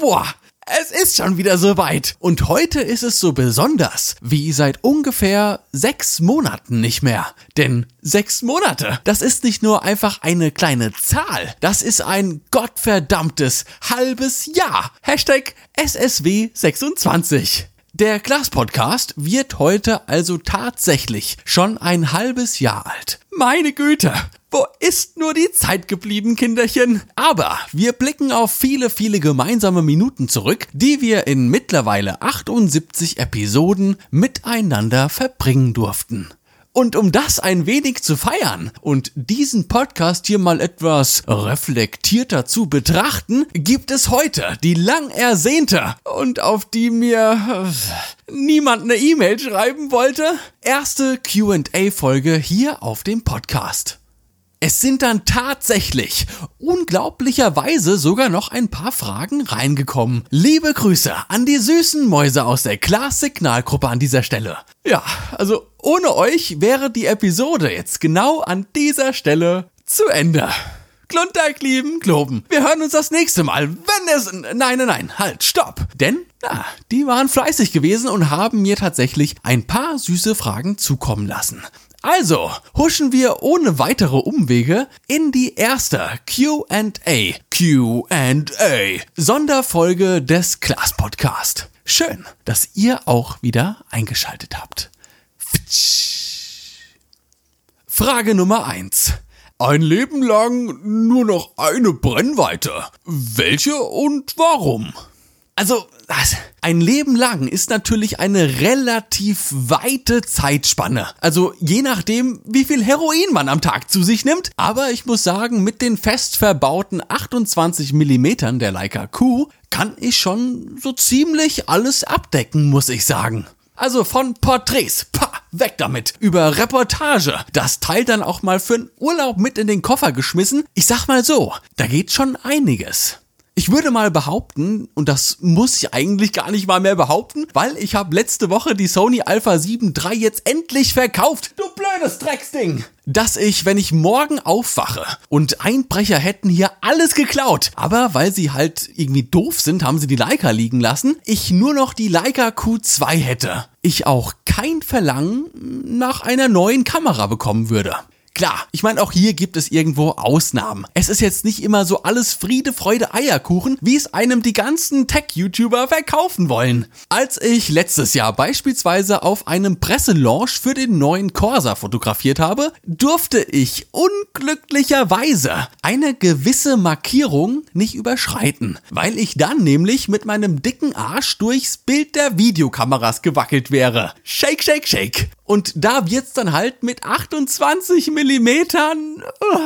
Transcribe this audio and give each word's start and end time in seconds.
Boah, 0.00 0.26
es 0.64 0.90
ist 0.90 1.16
schon 1.16 1.36
wieder 1.36 1.58
soweit. 1.58 2.16
Und 2.20 2.48
heute 2.48 2.80
ist 2.80 3.02
es 3.02 3.20
so 3.20 3.32
besonders 3.32 4.16
wie 4.22 4.50
seit 4.52 4.82
ungefähr 4.82 5.60
sechs 5.72 6.20
Monaten 6.20 6.80
nicht 6.80 7.02
mehr. 7.02 7.26
Denn 7.58 7.84
sechs 8.00 8.40
Monate, 8.40 8.98
das 9.04 9.20
ist 9.20 9.44
nicht 9.44 9.62
nur 9.62 9.82
einfach 9.82 10.22
eine 10.22 10.52
kleine 10.52 10.92
Zahl, 10.94 11.54
das 11.60 11.82
ist 11.82 12.00
ein 12.00 12.40
gottverdammtes 12.50 13.66
halbes 13.90 14.46
Jahr. 14.54 14.92
Hashtag 15.02 15.54
SSW26. 15.76 17.64
Der 18.00 18.18
Glas-Podcast 18.18 19.12
wird 19.18 19.58
heute 19.58 20.08
also 20.08 20.38
tatsächlich 20.38 21.36
schon 21.44 21.76
ein 21.76 22.12
halbes 22.12 22.58
Jahr 22.58 22.86
alt. 22.86 23.20
Meine 23.30 23.74
Güte, 23.74 24.14
wo 24.50 24.64
ist 24.78 25.18
nur 25.18 25.34
die 25.34 25.52
Zeit 25.52 25.86
geblieben, 25.86 26.34
Kinderchen? 26.34 27.02
Aber 27.14 27.58
wir 27.72 27.92
blicken 27.92 28.32
auf 28.32 28.52
viele, 28.52 28.88
viele 28.88 29.20
gemeinsame 29.20 29.82
Minuten 29.82 30.30
zurück, 30.30 30.66
die 30.72 31.02
wir 31.02 31.26
in 31.26 31.48
mittlerweile 31.48 32.22
78 32.22 33.18
Episoden 33.18 33.98
miteinander 34.10 35.10
verbringen 35.10 35.74
durften. 35.74 36.30
Und 36.72 36.94
um 36.94 37.10
das 37.10 37.40
ein 37.40 37.66
wenig 37.66 38.02
zu 38.02 38.16
feiern 38.16 38.70
und 38.80 39.10
diesen 39.14 39.66
Podcast 39.66 40.26
hier 40.26 40.38
mal 40.38 40.60
etwas 40.60 41.24
reflektierter 41.26 42.44
zu 42.44 42.66
betrachten, 42.66 43.46
gibt 43.52 43.90
es 43.90 44.08
heute 44.08 44.56
die 44.62 44.74
lang 44.74 45.10
ersehnte 45.10 45.96
und 46.04 46.40
auf 46.40 46.64
die 46.64 46.90
mir 46.90 47.66
äh, 48.28 48.32
niemand 48.32 48.82
eine 48.84 48.94
E-Mail 48.94 49.38
schreiben 49.38 49.90
wollte, 49.90 50.24
erste 50.60 51.18
QA-Folge 51.18 52.36
hier 52.36 52.82
auf 52.82 53.02
dem 53.02 53.24
Podcast. 53.24 53.99
Es 54.62 54.82
sind 54.82 55.00
dann 55.00 55.24
tatsächlich 55.24 56.26
unglaublicherweise 56.58 57.96
sogar 57.96 58.28
noch 58.28 58.50
ein 58.50 58.68
paar 58.68 58.92
Fragen 58.92 59.40
reingekommen. 59.40 60.24
Liebe 60.28 60.74
Grüße 60.74 61.14
an 61.28 61.46
die 61.46 61.56
süßen 61.56 62.06
Mäuse 62.06 62.44
aus 62.44 62.64
der 62.64 62.76
Klaas-Signalgruppe 62.76 63.88
an 63.88 63.98
dieser 63.98 64.22
Stelle. 64.22 64.58
Ja, 64.86 65.02
also 65.32 65.66
ohne 65.80 66.14
euch 66.14 66.60
wäre 66.60 66.90
die 66.90 67.06
Episode 67.06 67.72
jetzt 67.72 68.02
genau 68.02 68.40
an 68.40 68.66
dieser 68.76 69.14
Stelle 69.14 69.70
zu 69.86 70.06
Ende. 70.08 70.50
Klunterk, 71.08 71.62
lieben 71.62 71.98
Globen. 71.98 72.44
Wir 72.50 72.62
hören 72.62 72.82
uns 72.82 72.92
das 72.92 73.10
nächste 73.10 73.44
Mal, 73.44 73.70
wenn 73.70 74.14
es... 74.14 74.30
Nein, 74.30 74.76
nein, 74.76 74.86
nein, 74.86 75.18
halt, 75.18 75.42
stopp. 75.42 75.86
Denn, 75.94 76.18
na, 76.42 76.66
die 76.92 77.06
waren 77.06 77.30
fleißig 77.30 77.72
gewesen 77.72 78.10
und 78.10 78.28
haben 78.28 78.60
mir 78.60 78.76
tatsächlich 78.76 79.36
ein 79.42 79.66
paar 79.66 79.98
süße 79.98 80.34
Fragen 80.34 80.76
zukommen 80.76 81.26
lassen. 81.26 81.62
Also, 82.02 82.50
huschen 82.78 83.12
wir 83.12 83.42
ohne 83.42 83.78
weitere 83.78 84.16
Umwege 84.16 84.88
in 85.06 85.32
die 85.32 85.54
erste 85.56 86.08
Q&A, 86.26 87.34
Q&A 87.54 89.00
Sonderfolge 89.16 90.22
des 90.22 90.60
Class 90.60 90.96
Podcast. 90.96 91.68
Schön, 91.84 92.24
dass 92.46 92.70
ihr 92.72 93.06
auch 93.06 93.42
wieder 93.42 93.84
eingeschaltet 93.90 94.56
habt. 94.58 94.90
Frage 97.86 98.34
Nummer 98.34 98.64
eins: 98.64 99.12
Ein 99.58 99.82
Leben 99.82 100.22
lang 100.22 100.80
nur 100.82 101.26
noch 101.26 101.58
eine 101.58 101.92
Brennweite. 101.92 102.82
Welche 103.04 103.76
und 103.76 104.38
warum? 104.38 104.94
Also, 105.60 105.86
ein 106.62 106.80
Leben 106.80 107.14
lang 107.14 107.46
ist 107.46 107.68
natürlich 107.68 108.18
eine 108.18 108.62
relativ 108.62 109.48
weite 109.50 110.22
Zeitspanne. 110.22 111.08
Also 111.20 111.52
je 111.60 111.82
nachdem, 111.82 112.40
wie 112.46 112.64
viel 112.64 112.82
Heroin 112.82 113.30
man 113.32 113.50
am 113.50 113.60
Tag 113.60 113.90
zu 113.90 114.02
sich 114.02 114.24
nimmt. 114.24 114.52
Aber 114.56 114.90
ich 114.90 115.04
muss 115.04 115.22
sagen, 115.22 115.62
mit 115.62 115.82
den 115.82 115.98
fest 115.98 116.38
verbauten 116.38 117.02
28 117.06 117.92
Millimetern 117.92 118.58
der 118.58 118.72
Leica 118.72 119.06
Q 119.06 119.50
kann 119.68 119.96
ich 119.98 120.16
schon 120.16 120.78
so 120.82 120.92
ziemlich 120.92 121.68
alles 121.68 122.04
abdecken, 122.04 122.70
muss 122.70 122.88
ich 122.88 123.04
sagen. 123.04 123.46
Also 123.76 124.04
von 124.04 124.32
Porträts, 124.32 125.08
pa, 125.12 125.30
weg 125.52 125.74
damit, 125.76 126.14
über 126.20 126.56
Reportage, 126.56 127.38
das 127.52 127.80
Teil 127.80 128.06
dann 128.06 128.22
auch 128.22 128.40
mal 128.40 128.60
für 128.60 128.76
einen 128.76 128.90
Urlaub 128.98 129.36
mit 129.36 129.58
in 129.58 129.66
den 129.66 129.82
Koffer 129.82 130.12
geschmissen. 130.12 130.64
Ich 130.72 130.86
sag 130.86 131.06
mal 131.06 131.22
so, 131.22 131.52
da 131.76 131.86
geht 131.86 132.12
schon 132.12 132.36
einiges. 132.36 133.18
Ich 133.60 133.70
würde 133.70 133.90
mal 133.90 134.10
behaupten, 134.10 134.88
und 134.94 135.10
das 135.10 135.36
muss 135.42 135.76
ich 135.76 135.92
eigentlich 135.92 136.32
gar 136.32 136.50
nicht 136.50 136.66
mal 136.66 136.80
mehr 136.80 136.96
behaupten, 136.96 137.46
weil 137.52 137.76
ich 137.76 137.94
habe 137.94 138.16
letzte 138.16 138.48
Woche 138.48 138.74
die 138.74 138.86
Sony 138.86 139.20
Alpha 139.20 139.58
7 139.58 139.92
III 139.94 140.14
jetzt 140.14 140.48
endlich 140.48 140.94
verkauft. 140.94 141.52
Du 141.58 141.64
blödes 141.74 142.18
Drecksding! 142.18 142.82
dass 143.04 143.36
ich, 143.36 143.64
wenn 143.64 143.76
ich 143.76 143.92
morgen 143.92 144.38
aufwache 144.38 145.04
und 145.28 145.64
Einbrecher 145.64 146.16
hätten 146.16 146.48
hier 146.48 146.70
alles 146.80 147.14
geklaut, 147.14 147.72
aber 147.74 148.14
weil 148.14 148.32
sie 148.32 148.52
halt 148.52 148.88
irgendwie 148.94 149.24
doof 149.24 149.60
sind, 149.60 149.82
haben 149.82 149.98
sie 149.98 150.06
die 150.06 150.16
Leica 150.16 150.50
liegen 150.50 150.80
lassen, 150.80 151.16
ich 151.24 151.50
nur 151.50 151.74
noch 151.74 151.92
die 151.92 152.08
Leica 152.08 152.48
Q2 152.48 153.06
hätte. 153.16 153.66
Ich 153.82 154.06
auch 154.06 154.34
kein 154.46 154.80
Verlangen 154.80 155.46
nach 155.84 156.20
einer 156.22 156.48
neuen 156.48 156.84
Kamera 156.84 157.26
bekommen 157.26 157.68
würde. 157.68 157.96
Klar, 158.34 158.66
ich 158.72 158.82
meine, 158.82 159.02
auch 159.02 159.12
hier 159.12 159.34
gibt 159.34 159.56
es 159.56 159.70
irgendwo 159.70 160.10
Ausnahmen. 160.10 160.86
Es 160.94 161.08
ist 161.08 161.20
jetzt 161.20 161.44
nicht 161.44 161.62
immer 161.62 161.84
so 161.84 162.04
alles 162.04 162.32
Friede, 162.32 162.72
Freude, 162.72 163.12
Eierkuchen, 163.12 163.76
wie 163.80 163.96
es 163.96 164.14
einem 164.14 164.42
die 164.42 164.52
ganzen 164.52 165.06
Tech-YouTuber 165.06 165.88
verkaufen 165.88 166.48
wollen. 166.48 166.86
Als 167.08 167.40
ich 167.40 167.68
letztes 167.68 168.14
Jahr 168.14 168.32
beispielsweise 168.34 169.22
auf 169.22 169.46
einem 169.46 169.80
Presselaunch 169.80 170.60
für 170.60 170.74
den 170.74 170.98
neuen 170.98 171.32
Corsa 171.32 171.74
fotografiert 171.74 172.38
habe, 172.38 172.72
durfte 172.86 173.40
ich 173.40 173.88
unglücklicherweise 173.90 175.68
eine 175.82 176.14
gewisse 176.14 176.76
Markierung 176.76 177.64
nicht 177.72 177.94
überschreiten, 177.94 178.78
weil 178.90 179.18
ich 179.18 179.34
dann 179.34 179.64
nämlich 179.64 180.08
mit 180.08 180.24
meinem 180.24 180.62
dicken 180.62 180.94
Arsch 180.94 181.36
durchs 181.38 181.78
Bild 181.78 182.14
der 182.14 182.38
Videokameras 182.38 183.22
gewackelt 183.22 183.70
wäre. 183.70 184.14
Shake, 184.22 184.62
shake, 184.62 184.88
shake. 184.88 185.30
Und 185.50 185.72
da 185.74 186.08
wird's 186.08 186.32
dann 186.32 186.52
halt 186.52 186.84
mit 186.84 187.02
28 187.02 188.12
Millimetern 188.12 189.16
uh, 189.42 189.58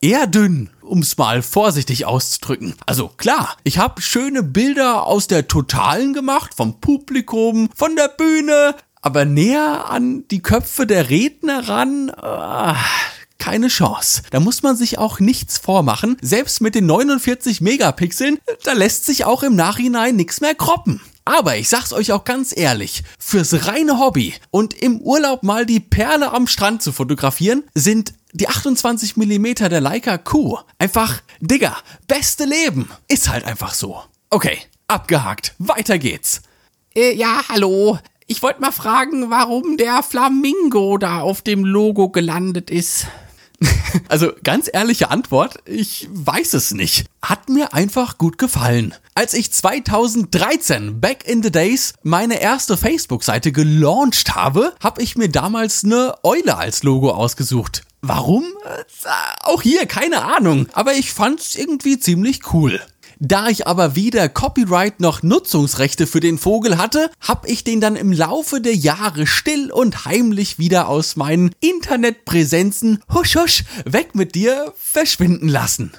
eher 0.00 0.26
dünn, 0.26 0.70
um's 0.80 1.18
mal 1.18 1.42
vorsichtig 1.42 2.06
auszudrücken. 2.06 2.74
Also 2.86 3.08
klar, 3.08 3.58
ich 3.62 3.76
habe 3.76 4.00
schöne 4.00 4.42
Bilder 4.42 5.04
aus 5.04 5.26
der 5.26 5.46
Totalen 5.46 6.14
gemacht, 6.14 6.54
vom 6.56 6.80
Publikum, 6.80 7.68
von 7.76 7.96
der 7.96 8.08
Bühne, 8.08 8.76
aber 9.02 9.26
näher 9.26 9.90
an 9.90 10.26
die 10.28 10.40
Köpfe 10.40 10.86
der 10.86 11.10
Redner 11.10 11.68
ran. 11.68 12.08
Uh, 12.08 12.74
keine 13.36 13.68
Chance. 13.68 14.22
Da 14.30 14.40
muss 14.40 14.62
man 14.62 14.74
sich 14.74 14.96
auch 14.96 15.20
nichts 15.20 15.58
vormachen. 15.58 16.16
Selbst 16.22 16.62
mit 16.62 16.74
den 16.74 16.86
49 16.86 17.60
Megapixeln, 17.60 18.38
da 18.64 18.72
lässt 18.72 19.04
sich 19.04 19.26
auch 19.26 19.42
im 19.42 19.54
Nachhinein 19.54 20.16
nichts 20.16 20.40
mehr 20.40 20.54
kroppen. 20.54 21.02
Aber 21.26 21.56
ich 21.56 21.68
sag's 21.68 21.92
euch 21.92 22.12
auch 22.12 22.22
ganz 22.22 22.56
ehrlich, 22.56 23.02
fürs 23.18 23.66
reine 23.66 23.98
Hobby 23.98 24.34
und 24.52 24.74
im 24.74 25.00
Urlaub 25.00 25.42
mal 25.42 25.66
die 25.66 25.80
Perle 25.80 26.30
am 26.30 26.46
Strand 26.46 26.82
zu 26.82 26.92
fotografieren, 26.92 27.64
sind 27.74 28.14
die 28.32 28.48
28 28.48 29.16
mm 29.16 29.54
der 29.68 29.80
Leica 29.80 30.18
Q 30.18 30.56
einfach, 30.78 31.20
Digga, 31.40 31.76
beste 32.06 32.44
Leben. 32.44 32.88
Ist 33.08 33.28
halt 33.28 33.44
einfach 33.44 33.74
so. 33.74 34.00
Okay, 34.30 34.58
abgehakt. 34.86 35.56
Weiter 35.58 35.98
geht's. 35.98 36.42
Äh, 36.94 37.16
ja, 37.16 37.40
hallo. 37.48 37.98
Ich 38.28 38.40
wollte 38.42 38.60
mal 38.60 38.72
fragen, 38.72 39.28
warum 39.28 39.76
der 39.78 40.04
Flamingo 40.04 40.96
da 40.96 41.20
auf 41.22 41.42
dem 41.42 41.64
Logo 41.64 42.08
gelandet 42.08 42.70
ist. 42.70 43.08
Also 44.08 44.32
ganz 44.44 44.68
ehrliche 44.72 45.10
Antwort, 45.10 45.58
ich 45.64 46.08
weiß 46.10 46.54
es 46.54 46.72
nicht. 46.72 47.06
Hat 47.22 47.48
mir 47.48 47.74
einfach 47.74 48.18
gut 48.18 48.38
gefallen. 48.38 48.94
Als 49.14 49.34
ich 49.34 49.52
2013, 49.52 51.00
back 51.00 51.26
in 51.26 51.42
the 51.42 51.50
days, 51.50 51.94
meine 52.02 52.40
erste 52.40 52.76
Facebook-Seite 52.76 53.52
gelauncht 53.52 54.34
habe, 54.34 54.74
habe 54.82 55.02
ich 55.02 55.16
mir 55.16 55.28
damals 55.28 55.82
eine 55.82 56.14
Eule 56.22 56.56
als 56.56 56.82
Logo 56.82 57.10
ausgesucht. 57.10 57.82
Warum? 58.02 58.44
Äh, 58.64 59.08
auch 59.42 59.62
hier 59.62 59.86
keine 59.86 60.22
Ahnung, 60.22 60.68
aber 60.72 60.92
ich 60.94 61.12
fand's 61.12 61.56
irgendwie 61.56 61.98
ziemlich 61.98 62.52
cool. 62.52 62.80
Da 63.18 63.48
ich 63.48 63.66
aber 63.66 63.96
weder 63.96 64.28
Copyright 64.28 65.00
noch 65.00 65.22
Nutzungsrechte 65.22 66.06
für 66.06 66.20
den 66.20 66.36
Vogel 66.36 66.76
hatte, 66.76 67.10
hab 67.20 67.48
ich 67.48 67.64
den 67.64 67.80
dann 67.80 67.96
im 67.96 68.12
Laufe 68.12 68.60
der 68.60 68.74
Jahre 68.74 69.26
still 69.26 69.72
und 69.72 70.04
heimlich 70.04 70.58
wieder 70.58 70.88
aus 70.88 71.16
meinen 71.16 71.52
Internetpräsenzen 71.60 73.02
husch 73.12 73.36
husch 73.36 73.64
weg 73.86 74.14
mit 74.14 74.34
dir 74.34 74.74
verschwinden 74.76 75.48
lassen. 75.48 75.92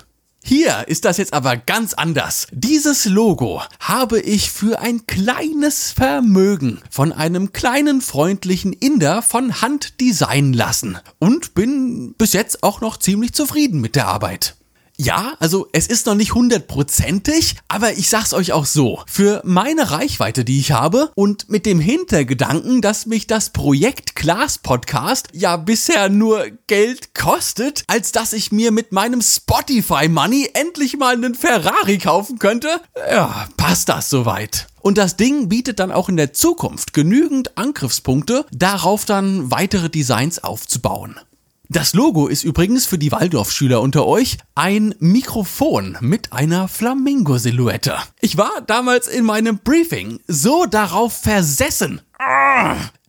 Hier 0.44 0.88
ist 0.88 1.06
das 1.06 1.18
jetzt 1.18 1.33
aber 1.33 1.57
ganz 1.57 1.94
anders. 1.94 2.47
Dieses 2.51 3.06
Logo 3.06 3.62
habe 3.80 4.21
ich 4.21 4.51
für 4.51 4.80
ein 4.80 5.06
kleines 5.07 5.91
Vermögen 5.91 6.80
von 6.89 7.12
einem 7.12 7.51
kleinen 7.51 8.00
freundlichen 8.00 8.71
Inder 8.71 9.24
von 9.24 9.62
Hand 9.62 10.00
designen 10.00 10.53
lassen 10.53 11.00
und 11.19 11.53
bin 11.53 12.13
bis 12.13 12.31
jetzt 12.33 12.63
auch 12.63 12.80
noch 12.80 12.97
ziemlich 12.97 13.33
zufrieden 13.33 13.81
mit 13.81 13.95
der 13.95 14.07
Arbeit. 14.07 14.56
Ja, 14.99 15.35
also 15.39 15.67
es 15.73 15.85
ist 15.85 16.07
noch 16.07 16.15
nicht 16.15 16.33
hundertprozentig, 16.33 17.55
aber 17.67 17.94
ich 17.94 18.09
sag's 18.09 18.33
euch 18.33 18.51
auch 18.51 18.65
so. 18.65 19.03
Für 19.05 19.41
meine 19.45 19.91
Reichweite, 19.91 20.44
die 20.44 20.59
ich 20.59 20.71
habe 20.71 21.11
und 21.13 21.49
mit 21.49 21.67
dem 21.67 21.79
Hintergedanken, 21.79 22.81
dass 22.81 23.05
mich 23.05 23.27
das 23.27 23.51
Projekt 23.51 24.15
Class 24.15 24.57
Podcast 24.57 25.27
ja 25.33 25.55
bisher 25.57 26.09
nur 26.09 26.47
Geld 26.65 27.13
kostet, 27.13 27.83
als 27.85 28.11
dass 28.11 28.33
ich 28.33 28.51
mir 28.51 28.71
mit 28.71 28.91
meinem 28.91 29.21
Spotify 29.21 30.07
Money 30.07 30.49
endlich 30.53 30.97
mal 30.97 31.13
einen 31.13 31.35
Ferrari 31.35 32.00
kaufen 32.00 32.39
könnte, 32.39 32.81
ja, 33.11 33.47
passt 33.55 33.89
das 33.89 34.09
soweit. 34.09 34.65
Und 34.81 34.97
das 34.97 35.15
Ding 35.15 35.47
bietet 35.47 35.79
dann 35.79 35.91
auch 35.91 36.09
in 36.09 36.17
der 36.17 36.33
Zukunft 36.33 36.93
genügend 36.93 37.55
Angriffspunkte, 37.55 38.45
darauf 38.51 39.05
dann 39.05 39.51
weitere 39.51 39.89
Designs 39.89 40.43
aufzubauen. 40.43 41.19
Das 41.69 41.93
Logo 41.93 42.27
ist 42.27 42.45
übrigens 42.45 42.85
für 42.85 42.97
die 42.97 43.11
Waldorfschüler 43.11 43.81
unter 43.81 44.05
euch 44.05 44.37
ein 44.55 44.95
Mikrofon 44.99 45.97
mit 45.99 46.31
einer 46.31 46.69
Flamingo-Silhouette. 46.69 47.97
Ich 48.21 48.37
war 48.37 48.61
damals 48.65 49.09
in 49.09 49.25
meinem 49.25 49.57
Briefing 49.57 50.21
so 50.27 50.65
darauf 50.65 51.11
versessen, 51.11 51.99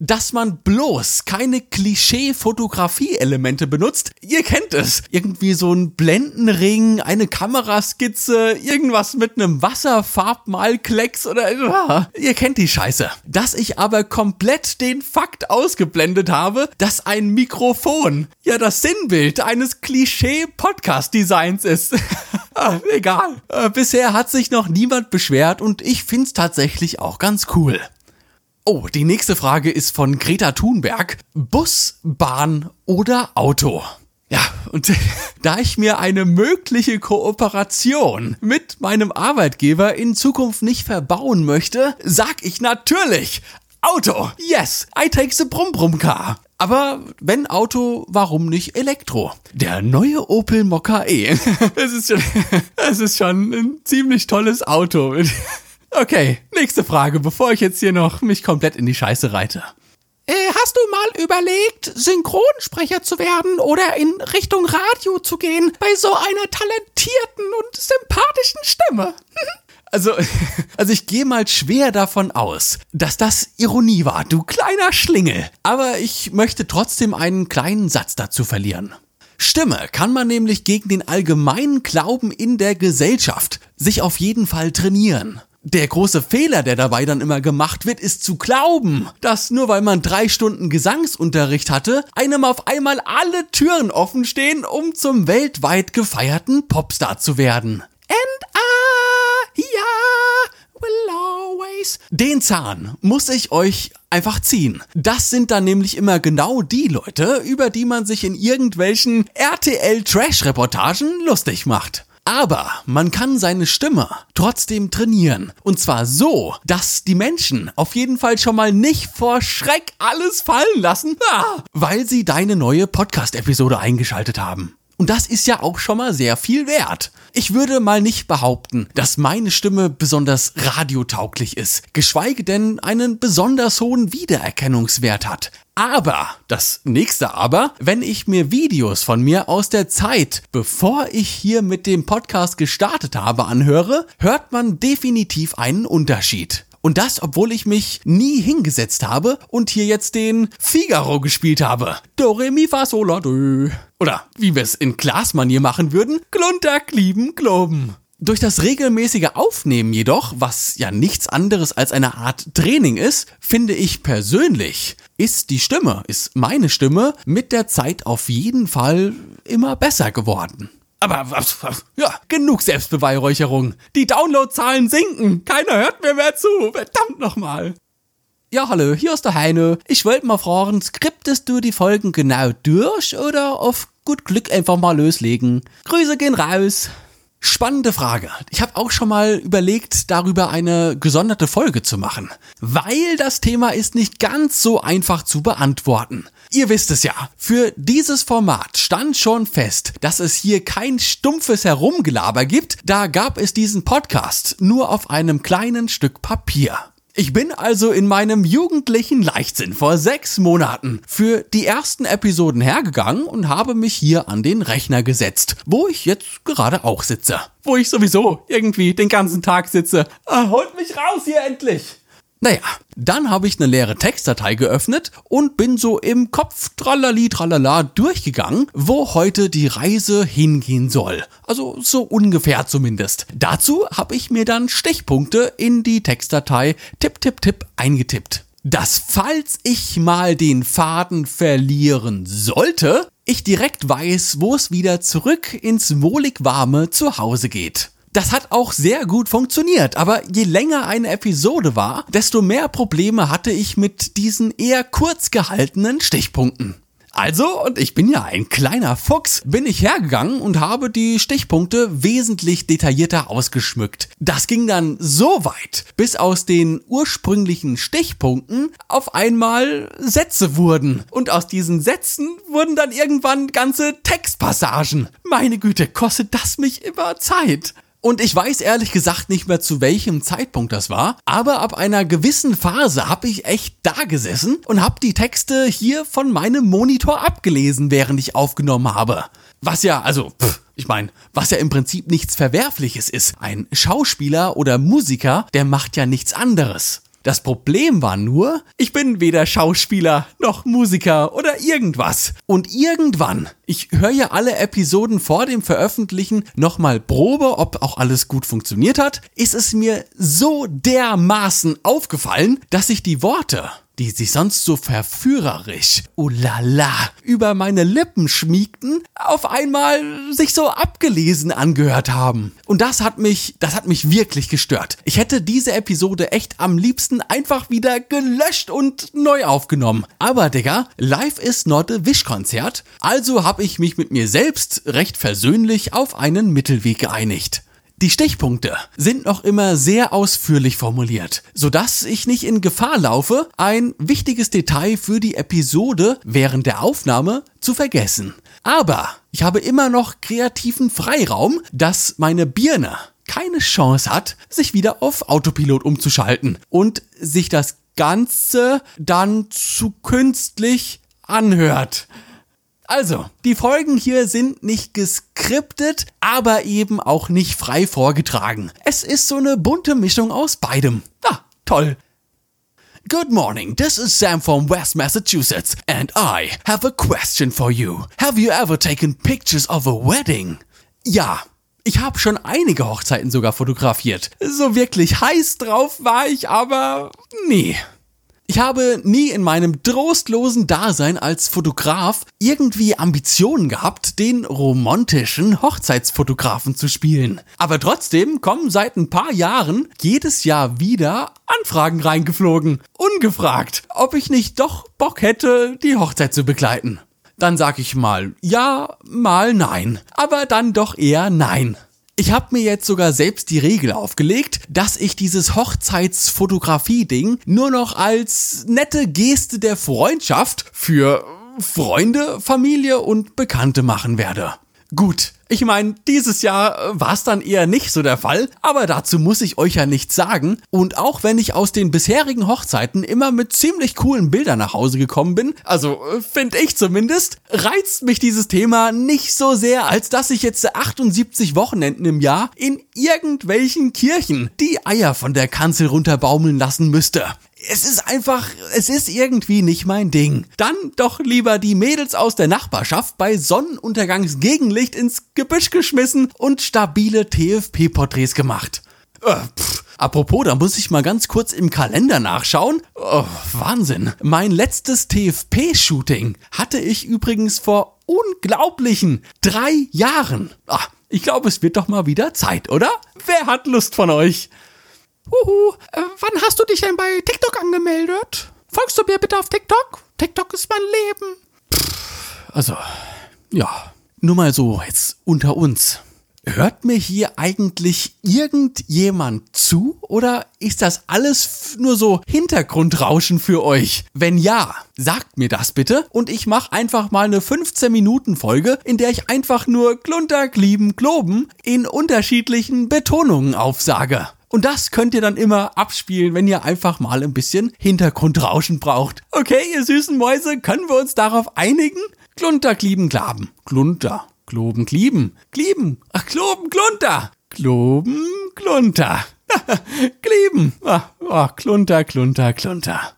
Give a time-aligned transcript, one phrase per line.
[0.00, 4.12] dass man bloß keine Klischee-Fotografie-Elemente benutzt.
[4.20, 5.02] Ihr kennt es.
[5.10, 11.48] Irgendwie so ein Blendenring, eine Kameraskizze, irgendwas mit einem Wasserfarbmalklecks oder...
[11.68, 13.10] Ah, ihr kennt die Scheiße.
[13.26, 19.80] Dass ich aber komplett den Fakt ausgeblendet habe, dass ein Mikrofon ja das Sinnbild eines
[19.80, 21.96] Klischee-Podcast-Designs ist.
[22.54, 23.42] ah, egal.
[23.48, 27.80] Äh, bisher hat sich noch niemand beschwert und ich find's tatsächlich auch ganz cool.
[28.70, 31.16] Oh, die nächste Frage ist von Greta Thunberg.
[31.32, 33.82] Bus, Bahn oder Auto?
[34.28, 34.42] Ja,
[34.72, 34.92] und
[35.42, 42.42] da ich mir eine mögliche Kooperation mit meinem Arbeitgeber in Zukunft nicht verbauen möchte, sag
[42.42, 43.40] ich natürlich
[43.80, 44.30] Auto.
[44.36, 46.38] Yes, I take the Brumm Brumm Car.
[46.58, 49.32] Aber wenn Auto, warum nicht Elektro?
[49.54, 51.38] Der neue Opel Mokka E.
[51.74, 52.22] Es ist schon,
[52.76, 55.14] es ist schon ein ziemlich tolles Auto.
[55.90, 59.64] Okay, nächste Frage, bevor ich jetzt hier noch mich komplett in die Scheiße reite.
[60.26, 65.94] Äh, hast du mal überlegt, Synchronsprecher zu werden oder in Richtung Radio zu gehen bei
[65.96, 69.14] so einer talentierten und sympathischen Stimme?
[69.90, 70.12] Also,
[70.76, 75.50] also ich gehe mal schwer davon aus, dass das Ironie war, du kleiner Schlingel.
[75.62, 78.94] Aber ich möchte trotzdem einen kleinen Satz dazu verlieren.
[79.38, 84.72] Stimme kann man nämlich gegen den allgemeinen Glauben in der Gesellschaft sich auf jeden Fall
[84.72, 85.40] trainieren.
[85.74, 89.82] Der große Fehler, der dabei dann immer gemacht wird, ist zu glauben, dass nur weil
[89.82, 95.92] man drei Stunden Gesangsunterricht hatte, einem auf einmal alle Türen offen stehen, um zum weltweit
[95.92, 97.82] gefeierten Popstar zu werden.
[98.08, 100.50] And I, yeah,
[100.80, 101.98] will always.
[102.08, 104.82] Den Zahn muss ich euch einfach ziehen.
[104.94, 111.26] Das sind dann nämlich immer genau die Leute, über die man sich in irgendwelchen RTL-Trash-Reportagen
[111.26, 112.06] lustig macht.
[112.28, 115.50] Aber man kann seine Stimme trotzdem trainieren.
[115.62, 120.42] Und zwar so, dass die Menschen auf jeden Fall schon mal nicht vor Schreck alles
[120.42, 121.16] fallen lassen,
[121.72, 124.77] weil sie deine neue Podcast-Episode eingeschaltet haben.
[124.98, 127.12] Und das ist ja auch schon mal sehr viel wert.
[127.32, 133.80] Ich würde mal nicht behaupten, dass meine Stimme besonders radiotauglich ist, geschweige denn einen besonders
[133.80, 135.52] hohen Wiedererkennungswert hat.
[135.76, 141.28] Aber, das nächste aber, wenn ich mir Videos von mir aus der Zeit, bevor ich
[141.28, 146.66] hier mit dem Podcast gestartet habe, anhöre, hört man definitiv einen Unterschied.
[146.80, 151.96] Und das, obwohl ich mich nie hingesetzt habe und hier jetzt den Figaro gespielt habe.
[152.16, 153.70] Do, mi, fa, sol, la, do.
[154.00, 157.96] Oder wie wir es in Glasmanier machen würden, glunter, klieben, globen.
[158.20, 163.74] Durch das regelmäßige Aufnehmen jedoch, was ja nichts anderes als eine Art Training ist, finde
[163.74, 169.12] ich persönlich, ist die Stimme, ist meine Stimme mit der Zeit auf jeden Fall
[169.44, 170.68] immer besser geworden.
[171.00, 171.26] Aber
[171.96, 173.74] ja, genug Selbstbeweihräucherung.
[173.94, 175.44] Die Downloadzahlen sinken.
[175.44, 176.48] Keiner hört mir mehr zu.
[176.72, 177.74] Verdammt nochmal.
[178.50, 179.78] Ja, hallo, hier ist der Heine.
[179.86, 184.78] Ich wollte mal fragen, skriptest du die Folgen genau durch oder auf gut Glück einfach
[184.78, 185.60] mal loslegen?
[185.84, 186.88] Grüße gehen raus.
[187.40, 188.30] Spannende Frage.
[188.50, 193.70] Ich habe auch schon mal überlegt, darüber eine gesonderte Folge zu machen, weil das Thema
[193.70, 196.26] ist nicht ganz so einfach zu beantworten.
[196.50, 201.64] Ihr wisst es ja, für dieses Format stand schon fest, dass es hier kein stumpfes
[201.64, 206.78] Herumgelaber gibt, da gab es diesen Podcast nur auf einem kleinen Stück Papier.
[207.20, 213.24] Ich bin also in meinem jugendlichen Leichtsinn vor sechs Monaten für die ersten Episoden hergegangen
[213.24, 217.40] und habe mich hier an den Rechner gesetzt, wo ich jetzt gerade auch sitze.
[217.64, 220.06] Wo ich sowieso irgendwie den ganzen Tag sitze.
[220.26, 221.97] Ah, holt mich raus hier endlich!
[222.40, 222.60] Naja,
[222.96, 228.68] dann habe ich eine leere Textdatei geöffnet und bin so im Kopf tralali tralala durchgegangen,
[228.74, 231.24] wo heute die Reise hingehen soll.
[231.46, 233.26] Also so ungefähr zumindest.
[233.34, 238.44] Dazu habe ich mir dann Stichpunkte in die Textdatei tipp tipp tipp eingetippt.
[238.62, 245.54] Dass falls ich mal den Faden verlieren sollte, ich direkt weiß, wo es wieder zurück
[245.54, 247.90] ins wohlig warme Zuhause geht.
[248.18, 253.30] Das hat auch sehr gut funktioniert, aber je länger eine Episode war, desto mehr Probleme
[253.30, 256.74] hatte ich mit diesen eher kurz gehaltenen Stichpunkten.
[257.12, 262.02] Also, und ich bin ja ein kleiner Fuchs, bin ich hergegangen und habe die Stichpunkte
[262.02, 264.08] wesentlich detaillierter ausgeschmückt.
[264.18, 271.04] Das ging dann so weit, bis aus den ursprünglichen Stichpunkten auf einmal Sätze wurden.
[271.12, 275.08] Und aus diesen Sätzen wurden dann irgendwann ganze Textpassagen.
[275.22, 277.74] Meine Güte, kostet das mich immer Zeit.
[278.00, 282.04] Und ich weiß ehrlich gesagt nicht mehr zu welchem Zeitpunkt das war, aber ab einer
[282.04, 287.26] gewissen Phase habe ich echt da gesessen und habe die Texte hier von meinem Monitor
[287.26, 289.24] abgelesen, während ich aufgenommen habe.
[289.62, 293.34] Was ja, also, pff, ich meine, was ja im Prinzip nichts Verwerfliches ist.
[293.40, 297.02] Ein Schauspieler oder Musiker, der macht ja nichts anderes.
[297.22, 302.34] Das Problem war nur, ich bin weder Schauspieler noch Musiker oder irgendwas.
[302.46, 308.28] Und irgendwann, ich höre ja alle Episoden vor dem Veröffentlichen nochmal Probe, ob auch alles
[308.28, 314.30] gut funktioniert hat, ist es mir so dermaßen aufgefallen, dass ich die Worte die sich
[314.30, 316.60] sonst so verführerisch, oh la
[317.22, 320.00] über meine Lippen schmiegten, auf einmal
[320.32, 322.52] sich so abgelesen angehört haben.
[322.66, 324.98] Und das hat mich, das hat mich wirklich gestört.
[325.04, 330.04] Ich hätte diese Episode echt am liebsten einfach wieder gelöscht und neu aufgenommen.
[330.18, 335.16] Aber Digga, live is not a Wish-Konzert, also habe ich mich mit mir selbst recht
[335.16, 337.62] versöhnlich auf einen Mittelweg geeinigt.
[338.00, 343.92] Die Stichpunkte sind noch immer sehr ausführlich formuliert, sodass ich nicht in Gefahr laufe, ein
[343.98, 348.34] wichtiges Detail für die Episode während der Aufnahme zu vergessen.
[348.62, 355.02] Aber ich habe immer noch kreativen Freiraum, dass meine Birne keine Chance hat, sich wieder
[355.02, 362.06] auf Autopilot umzuschalten und sich das Ganze dann zu künstlich anhört.
[362.90, 368.72] Also, die Folgen hier sind nicht geskriptet, aber eben auch nicht frei vorgetragen.
[368.82, 371.02] Es ist so eine bunte Mischung aus beidem.
[371.22, 371.98] Ah, toll.
[373.06, 378.04] Good morning, this is Sam from West Massachusetts, and I have a question for you.
[378.18, 380.56] Have you ever taken pictures of a wedding?
[381.04, 381.42] Ja,
[381.84, 384.30] ich habe schon einige Hochzeiten sogar fotografiert.
[384.40, 387.12] So wirklich heiß drauf war ich aber
[387.48, 387.76] nie.
[388.50, 396.74] Ich habe nie in meinem trostlosen Dasein als Fotograf irgendwie Ambitionen gehabt, den romantischen Hochzeitsfotografen
[396.74, 397.42] zu spielen.
[397.58, 404.30] Aber trotzdem kommen seit ein paar Jahren jedes Jahr wieder Anfragen reingeflogen, ungefragt, ob ich
[404.30, 407.00] nicht doch Bock hätte, die Hochzeit zu begleiten.
[407.36, 411.76] Dann sag ich mal ja, mal nein, aber dann doch eher nein.
[412.18, 417.94] Ich habe mir jetzt sogar selbst die Regel aufgelegt, dass ich dieses Hochzeitsfotografie-Ding nur noch
[417.94, 421.24] als nette Geste der Freundschaft für
[421.60, 424.54] Freunde, Familie und Bekannte machen werde.
[424.94, 428.86] Gut, ich meine, dieses Jahr äh, war es dann eher nicht so der Fall, aber
[428.86, 430.58] dazu muss ich euch ja nichts sagen.
[430.70, 434.98] Und auch wenn ich aus den bisherigen Hochzeiten immer mit ziemlich coolen Bildern nach Hause
[434.98, 440.08] gekommen bin, also äh, finde ich zumindest, reizt mich dieses Thema nicht so sehr, als
[440.08, 445.88] dass ich jetzt 78 Wochenenden im Jahr in irgendwelchen Kirchen die Eier von der Kanzel
[445.88, 447.26] runterbaumeln lassen müsste
[447.70, 450.46] es ist einfach, es ist irgendwie nicht mein Ding.
[450.56, 457.28] Dann doch lieber die Mädels aus der Nachbarschaft bei Sonnenuntergangsgegenlicht ins Gebüsch geschmissen und stabile
[457.28, 458.82] TFP-Porträts gemacht.
[459.22, 459.84] Äh, pff.
[459.98, 462.82] Apropos, da muss ich mal ganz kurz im Kalender nachschauen.
[462.94, 464.12] Oh, Wahnsinn.
[464.22, 470.52] Mein letztes TFP-Shooting hatte ich übrigens vor unglaublichen drei Jahren.
[470.68, 472.90] Ah, ich glaube, es wird doch mal wieder Zeit, oder?
[473.26, 474.50] Wer hat Lust von euch?
[475.30, 478.50] Huhu, äh, wann hast du dich denn bei TikTok angemeldet?
[478.68, 480.00] Folgst du mir bitte auf TikTok?
[480.16, 481.36] TikTok ist mein Leben.
[481.74, 482.76] Pff, also,
[483.52, 486.00] ja, nur mal so jetzt unter uns.
[486.46, 494.04] Hört mir hier eigentlich irgendjemand zu oder ist das alles nur so Hintergrundrauschen für euch?
[494.14, 498.78] Wenn ja, sagt mir das bitte und ich mache einfach mal eine 15 Minuten Folge,
[498.84, 504.28] in der ich einfach nur Glunter, Glieben, Globen in unterschiedlichen Betonungen aufsage.
[504.48, 509.22] Und das könnt ihr dann immer abspielen, wenn ihr einfach mal ein bisschen Hintergrundrauschen braucht.
[509.30, 512.00] Okay, ihr süßen Mäuse, können wir uns darauf einigen?
[512.36, 513.50] Klunter, Klieben, Klaben.
[513.66, 515.36] Klunter, Kloben, Klieben.
[515.50, 516.00] Klieben.
[516.12, 517.30] Ach, Kloben, Klunter.
[517.50, 519.24] Kloben, Klunter.
[520.22, 520.72] Klieben.
[520.84, 523.12] Ach, oh, Klunter, Klunter, Klunter.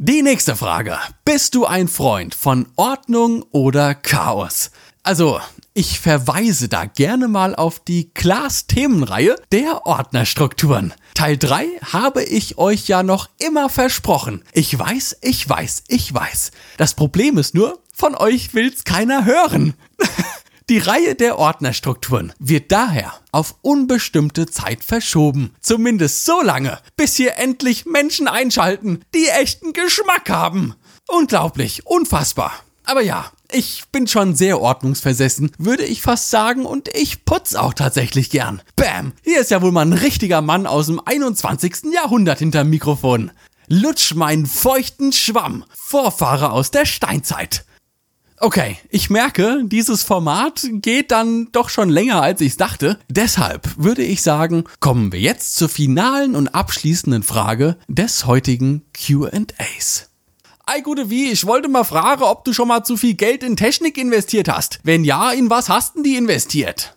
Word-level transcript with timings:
Die 0.00 0.22
nächste 0.22 0.54
Frage. 0.54 0.96
Bist 1.24 1.56
du 1.56 1.66
ein 1.66 1.88
Freund 1.88 2.36
von 2.36 2.68
Ordnung 2.76 3.44
oder 3.50 3.96
Chaos? 3.96 4.70
Also, 5.08 5.40
ich 5.72 6.00
verweise 6.00 6.68
da 6.68 6.84
gerne 6.84 7.28
mal 7.28 7.54
auf 7.54 7.80
die 7.80 8.10
Class-Themenreihe 8.10 9.36
der 9.52 9.86
Ordnerstrukturen. 9.86 10.92
Teil 11.14 11.38
3 11.38 11.66
habe 11.94 12.22
ich 12.22 12.58
euch 12.58 12.88
ja 12.88 13.02
noch 13.02 13.30
immer 13.38 13.70
versprochen. 13.70 14.44
Ich 14.52 14.78
weiß, 14.78 15.16
ich 15.22 15.48
weiß, 15.48 15.84
ich 15.88 16.12
weiß. 16.12 16.50
Das 16.76 16.92
Problem 16.92 17.38
ist 17.38 17.54
nur, 17.54 17.82
von 17.90 18.16
euch 18.16 18.52
will's 18.52 18.84
keiner 18.84 19.24
hören. 19.24 19.72
Die 20.68 20.76
Reihe 20.76 21.14
der 21.14 21.38
Ordnerstrukturen 21.38 22.34
wird 22.38 22.70
daher 22.70 23.14
auf 23.32 23.54
unbestimmte 23.62 24.44
Zeit 24.44 24.84
verschoben. 24.84 25.54
Zumindest 25.62 26.26
so 26.26 26.42
lange, 26.42 26.80
bis 26.98 27.16
hier 27.16 27.38
endlich 27.38 27.86
Menschen 27.86 28.28
einschalten, 28.28 29.02
die 29.14 29.28
echten 29.28 29.72
Geschmack 29.72 30.28
haben. 30.28 30.74
Unglaublich, 31.06 31.86
unfassbar. 31.86 32.52
Aber 32.84 33.00
ja, 33.00 33.30
ich 33.50 33.84
bin 33.92 34.06
schon 34.06 34.34
sehr 34.34 34.60
ordnungsversessen, 34.60 35.52
würde 35.58 35.84
ich 35.84 36.02
fast 36.02 36.30
sagen, 36.30 36.66
und 36.66 36.88
ich 36.94 37.24
putz 37.24 37.54
auch 37.54 37.74
tatsächlich 37.74 38.30
gern. 38.30 38.62
Bam, 38.76 39.12
hier 39.22 39.40
ist 39.40 39.50
ja 39.50 39.62
wohl 39.62 39.72
mal 39.72 39.86
ein 39.86 39.92
richtiger 39.92 40.42
Mann 40.42 40.66
aus 40.66 40.86
dem 40.86 41.00
21. 41.04 41.92
Jahrhundert 41.94 42.38
hinterm 42.38 42.68
Mikrofon. 42.68 43.30
Lutsch 43.68 44.14
meinen 44.14 44.46
feuchten 44.46 45.12
Schwamm, 45.12 45.64
Vorfahre 45.74 46.52
aus 46.52 46.70
der 46.70 46.86
Steinzeit. 46.86 47.64
Okay, 48.40 48.78
ich 48.88 49.10
merke, 49.10 49.62
dieses 49.64 50.04
Format 50.04 50.64
geht 50.70 51.10
dann 51.10 51.48
doch 51.50 51.70
schon 51.70 51.88
länger, 51.88 52.22
als 52.22 52.40
ich 52.40 52.56
dachte. 52.56 52.98
Deshalb 53.08 53.68
würde 53.76 54.04
ich 54.04 54.22
sagen, 54.22 54.64
kommen 54.78 55.10
wir 55.10 55.20
jetzt 55.20 55.56
zur 55.56 55.68
finalen 55.68 56.36
und 56.36 56.48
abschließenden 56.48 57.24
Frage 57.24 57.76
des 57.88 58.26
heutigen 58.26 58.82
QAs. 58.92 60.07
Ei, 60.70 60.82
gute 60.82 61.08
Wie, 61.08 61.30
ich 61.30 61.46
wollte 61.46 61.66
mal 61.66 61.82
fragen, 61.82 62.24
ob 62.24 62.44
du 62.44 62.52
schon 62.52 62.68
mal 62.68 62.84
zu 62.84 62.98
viel 62.98 63.14
Geld 63.14 63.42
in 63.42 63.56
Technik 63.56 63.96
investiert 63.96 64.50
hast. 64.50 64.80
Wenn 64.82 65.02
ja, 65.02 65.30
in 65.30 65.48
was 65.48 65.70
hast 65.70 65.96
denn 65.96 66.02
die 66.02 66.16
investiert? 66.16 66.94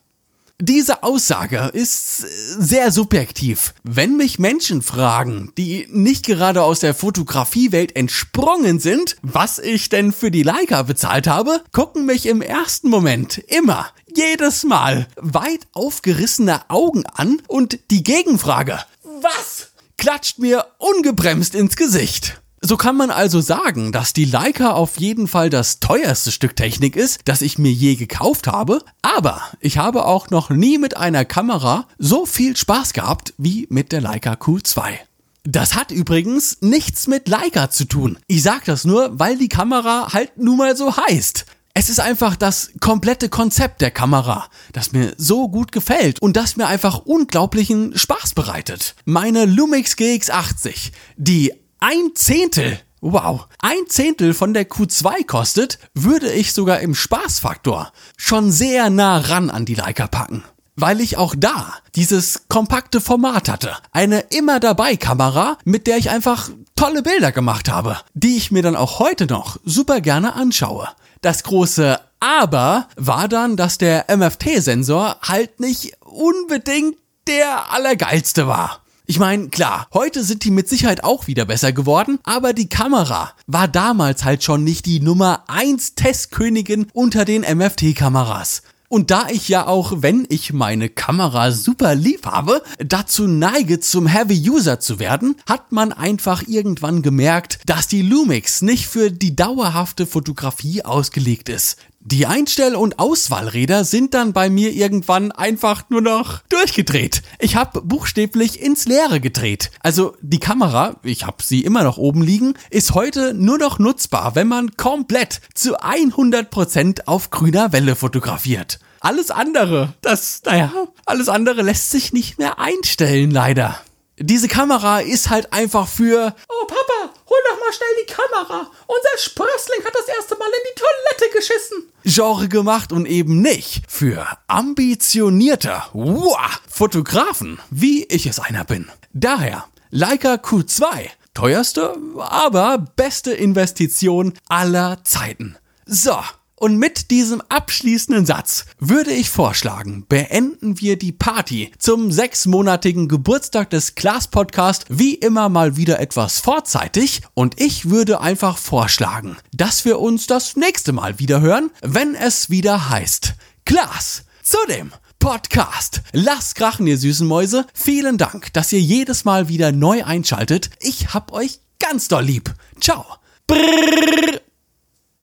Diese 0.60 1.04
Aussage 1.04 1.72
ist 1.72 2.18
sehr 2.18 2.92
subjektiv. 2.92 3.74
Wenn 3.84 4.18
mich 4.18 4.40
Menschen 4.40 4.82
fragen, 4.82 5.54
die 5.58 5.88
nicht 5.90 6.26
gerade 6.26 6.64
aus 6.64 6.82
der 6.82 6.94
Fotografiewelt 6.94 7.96
entsprungen 7.96 8.82
sind, 8.82 9.16
was 9.22 9.58
ich 9.58 9.88
denn 9.88 10.12
für 10.12 10.32
die 10.32 10.44
Leica 10.44 10.84
bezahlt 10.84 11.28
habe, 11.28 11.64
gucken 11.72 12.06
mich 12.06 12.26
im 12.26 12.42
ersten 12.42 12.90
Moment 12.90 13.38
immer, 13.38 13.88
jedes 14.14 14.66
Mal, 14.66 15.08
weit 15.16 15.66
aufgerissene 15.72 16.70
Augen 16.70 17.06
an 17.06 17.42
und 17.48 17.80
die 17.90 18.04
Gegenfrage, 18.04 18.82
was? 19.22 19.70
klatscht 19.98 20.40
mir 20.40 20.66
ungebremst 20.78 21.56
ins 21.56 21.78
Gesicht. 21.78 22.41
So 22.64 22.78
kann 22.78 22.96
man 22.96 23.10
also 23.10 23.42
sagen, 23.42 23.92
dass 23.92 24.14
die 24.14 24.24
Leica 24.24 24.74
auf 24.74 25.00
jeden 25.00 25.28
Fall 25.28 25.50
das 25.50 25.80
teuerste 25.80 26.32
Stück 26.32 26.56
Technik 26.56 26.96
ist, 26.96 27.22
das 27.26 27.42
ich 27.42 27.58
mir 27.58 27.72
je 27.72 27.96
gekauft 27.96 28.46
habe, 28.46 28.84
aber 29.02 29.42
ich 29.60 29.80
habe 29.80 30.06
auch 30.06 30.30
noch 30.30 30.52
nie 30.52 30.78
mit 30.78 30.96
einer 30.96 31.26
Kamera 31.26 31.88
so 31.98 32.28
viel 32.28 32.56
Spaß 32.56 32.94
gehabt 32.94 33.34
wie 33.40 33.66
mit 33.72 33.92
der 33.92 34.02
Leica 34.02 34.34
Q2. 34.34 34.92
Das 35.44 35.74
hat 35.74 35.90
übrigens 35.90 36.60
nichts 36.62 37.08
mit 37.08 37.28
Leica 37.28 37.72
zu 37.72 37.86
tun. 37.86 38.20
Ich 38.28 38.44
sag 38.44 38.64
das 38.66 38.86
nur, 38.86 39.20
weil 39.20 39.40
die 39.40 39.50
Kamera 39.50 40.14
halt 40.14 40.38
nun 40.38 40.58
mal 40.58 40.78
so 40.78 40.96
heißt. 40.96 41.48
Es 41.74 41.90
ist 41.90 42.02
einfach 42.02 42.36
das 42.36 42.72
komplette 42.82 43.30
Konzept 43.30 43.82
der 43.82 43.92
Kamera, 43.92 44.50
das 44.74 44.92
mir 44.92 45.14
so 45.18 45.48
gut 45.48 45.72
gefällt 45.72 46.22
und 46.22 46.36
das 46.36 46.58
mir 46.58 46.68
einfach 46.68 47.00
unglaublichen 47.06 47.98
Spaß 47.98 48.34
bereitet. 48.34 48.94
Meine 49.06 49.46
Lumix 49.46 49.94
GX80, 49.94 50.92
die 51.16 51.54
ein 51.82 52.12
Zehntel, 52.14 52.80
wow, 53.02 53.48
ein 53.60 53.88
Zehntel 53.88 54.36
von 54.36 54.54
der 54.54 54.70
Q2 54.70 55.26
kostet, 55.26 55.80
würde 55.96 56.32
ich 56.32 56.54
sogar 56.54 56.80
im 56.80 56.94
Spaßfaktor 56.94 57.92
schon 58.16 58.52
sehr 58.52 58.92
nah 58.92 59.18
ran 59.18 59.50
an 59.50 59.66
die 59.66 59.74
Leica 59.74 60.06
packen. 60.06 60.44
Weil 60.76 61.02
ich 61.02 61.18
auch 61.18 61.34
da 61.36 61.74
dieses 61.96 62.48
kompakte 62.48 63.02
Format 63.02 63.50
hatte. 63.50 63.76
Eine 63.92 64.20
immer 64.30 64.60
dabei 64.60 64.96
Kamera, 64.96 65.58
mit 65.66 65.88
der 65.88 65.98
ich 65.98 66.12
einfach 66.12 66.52
tolle 66.76 67.02
Bilder 67.02 67.32
gemacht 67.32 67.68
habe, 67.68 67.98
die 68.14 68.38
ich 68.38 68.52
mir 68.52 68.62
dann 68.62 68.76
auch 68.76 69.00
heute 69.00 69.26
noch 69.26 69.58
super 69.66 70.02
gerne 70.02 70.36
anschaue. 70.36 70.88
Das 71.22 71.44
große 71.44 72.00
Aber 72.20 72.88
war 72.96 73.28
dann, 73.28 73.58
dass 73.58 73.80
der 73.80 74.06
MFT-Sensor 74.16 75.18
halt 75.24 75.60
nicht 75.60 75.94
unbedingt 76.02 76.98
der 77.28 77.72
allergeilste 77.72 78.48
war. 78.48 78.81
Ich 79.12 79.20
meine, 79.20 79.50
klar, 79.50 79.90
heute 79.92 80.24
sind 80.24 80.46
die 80.46 80.52
mit 80.52 80.70
Sicherheit 80.70 81.04
auch 81.04 81.28
wieder 81.28 81.44
besser 81.44 81.74
geworden, 81.74 82.20
aber 82.24 82.54
die 82.54 82.70
Kamera 82.70 83.34
war 83.46 83.68
damals 83.68 84.24
halt 84.24 84.42
schon 84.42 84.64
nicht 84.64 84.86
die 84.86 85.02
Nummer 85.02 85.44
1 85.48 85.96
Testkönigin 85.96 86.88
unter 86.94 87.26
den 87.26 87.42
MFT-Kameras. 87.42 88.62
Und 88.88 89.12
da 89.12 89.28
ich 89.30 89.50
ja 89.50 89.68
auch, 89.68 89.96
wenn 89.98 90.26
ich 90.30 90.54
meine 90.54 90.88
Kamera 90.88 91.52
super 91.52 91.94
lieb 91.94 92.26
habe, 92.26 92.64
dazu 92.80 93.28
neige, 93.28 93.82
zum 93.82 94.08
Heavy 94.08 94.50
User 94.50 94.80
zu 94.80 94.98
werden, 94.98 95.36
hat 95.46 95.74
man 95.74 95.92
einfach 95.92 96.44
irgendwann 96.48 97.02
gemerkt, 97.02 97.60
dass 97.66 97.90
die 97.90 98.04
Lumix 98.04 98.62
nicht 98.62 98.88
für 98.88 99.12
die 99.12 99.36
dauerhafte 99.36 100.06
Fotografie 100.06 100.86
ausgelegt 100.86 101.50
ist. 101.50 101.76
Die 102.04 102.26
Einstell- 102.26 102.76
und 102.76 102.98
Auswahlräder 102.98 103.86
sind 103.86 104.16
dann 104.16 104.34
bei 104.34 104.50
mir 104.50 104.72
irgendwann 104.74 105.32
einfach 105.32 105.84
nur 105.90 106.02
noch 106.02 106.40
durchgedreht. 106.50 107.22
Ich 107.38 107.56
habe 107.56 107.84
buchstäblich 107.84 108.60
ins 108.60 108.86
Leere 108.86 109.20
gedreht. 109.20 109.70
Also 109.82 110.18
die 110.20 110.40
Kamera, 110.40 110.96
ich 111.04 111.28
habe 111.28 111.44
sie 111.44 111.62
immer 111.62 111.84
noch 111.84 112.00
oben 112.00 112.24
liegen, 112.24 112.56
ist 112.72 112.96
heute 112.96 113.36
nur 113.36 113.60
noch 113.60 113.78
nutzbar, 113.78 114.34
wenn 114.34 114.48
man 114.48 114.76
komplett 114.78 115.42
zu 115.54 115.78
100% 115.80 117.06
auf 117.06 117.30
grüner 117.30 117.72
Welle 117.72 117.96
fotografiert. 117.96 118.80
Alles 119.00 119.30
andere, 119.30 119.94
das, 120.02 120.42
naja, 120.44 120.72
alles 121.06 121.30
andere 121.30 121.62
lässt 121.62 121.92
sich 121.92 122.14
nicht 122.14 122.40
mehr 122.40 122.58
einstellen, 122.58 123.30
leider. 123.30 123.80
Diese 124.18 124.48
Kamera 124.48 125.00
ist 125.00 125.30
halt 125.30 125.54
einfach 125.54 125.88
für, 125.88 126.36
oh 126.48 126.68
Papa, 126.68 127.01
hol 127.32 127.40
doch 127.50 127.60
mal 127.60 127.74
schnell 127.74 127.96
die 128.02 128.14
Kamera. 128.14 128.72
Unser 128.88 129.18
Sprössling 129.18 129.84
hat 129.86 129.96
das 129.96 130.08
erste 130.08 130.36
Mal 130.38 130.48
in 130.48 130.70
die 130.70 130.80
Toilette 130.80 131.38
geschissen. 131.38 131.92
Genre 132.04 132.50
gemacht 132.50 132.92
und 132.92 133.06
eben 133.06 133.42
nicht 133.42 133.84
für 133.90 134.28
ambitionierte 134.48 135.84
wow, 135.94 136.60
Fotografen, 136.70 137.60
wie 137.70 138.04
ich 138.06 138.26
es 138.26 138.40
einer 138.40 138.66
bin. 138.66 138.92
Daher 139.14 139.66
Leica 139.90 140.36
Q2, 140.36 141.10
teuerste, 141.34 141.96
aber 142.18 142.78
beste 142.96 143.32
Investition 143.34 144.34
aller 144.48 145.04
Zeiten. 145.04 145.58
So, 145.86 146.18
und 146.62 146.78
mit 146.78 147.10
diesem 147.10 147.42
abschließenden 147.50 148.28
Satz 148.28 148.66
würde 148.78 149.12
ich 149.12 149.32
vorschlagen, 149.32 150.06
beenden 150.08 150.80
wir 150.80 150.96
die 150.96 151.12
Party 151.12 151.72
zum 151.80 152.12
sechsmonatigen 152.12 153.08
Geburtstag 153.08 153.72
des 153.72 153.96
Class 153.96 154.28
Podcast 154.28 154.86
wie 154.90 155.16
immer 155.16 155.50
mal 155.50 155.76
wieder 155.76 156.00
etwas 156.00 156.40
vorzeitig 156.40 157.24
und 157.34 157.60
ich 157.60 157.90
würde 157.90 158.22
einfach 158.22 158.60
vorschlagen, 158.60 159.38
dass 159.52 159.86
wir 159.86 160.00
uns 160.00 160.28
das 160.28 160.56
nächste 160.56 160.94
Mal 160.94 161.18
wieder 161.18 161.42
hören, 161.42 161.72
wenn 161.82 162.14
es 162.14 162.52
wieder 162.52 162.90
heißt 162.92 163.34
Class 163.66 164.26
zu 164.44 164.58
dem 164.68 164.92
Podcast. 165.18 166.04
Lasst 166.12 166.54
krachen, 166.54 166.86
ihr 166.86 167.00
süßen 167.00 167.28
Mäuse. 167.28 167.66
Vielen 167.74 168.20
Dank, 168.20 168.54
dass 168.54 168.72
ihr 168.72 168.82
jedes 168.82 169.26
Mal 169.26 169.48
wieder 169.48 169.72
neu 169.72 170.04
einschaltet. 170.04 170.70
Ich 170.80 171.16
hab 171.16 171.32
euch 171.32 171.60
ganz 171.80 172.08
doll 172.08 172.26
lieb. 172.26 172.54
Ciao. 172.80 173.04
Brrr. 173.48 174.42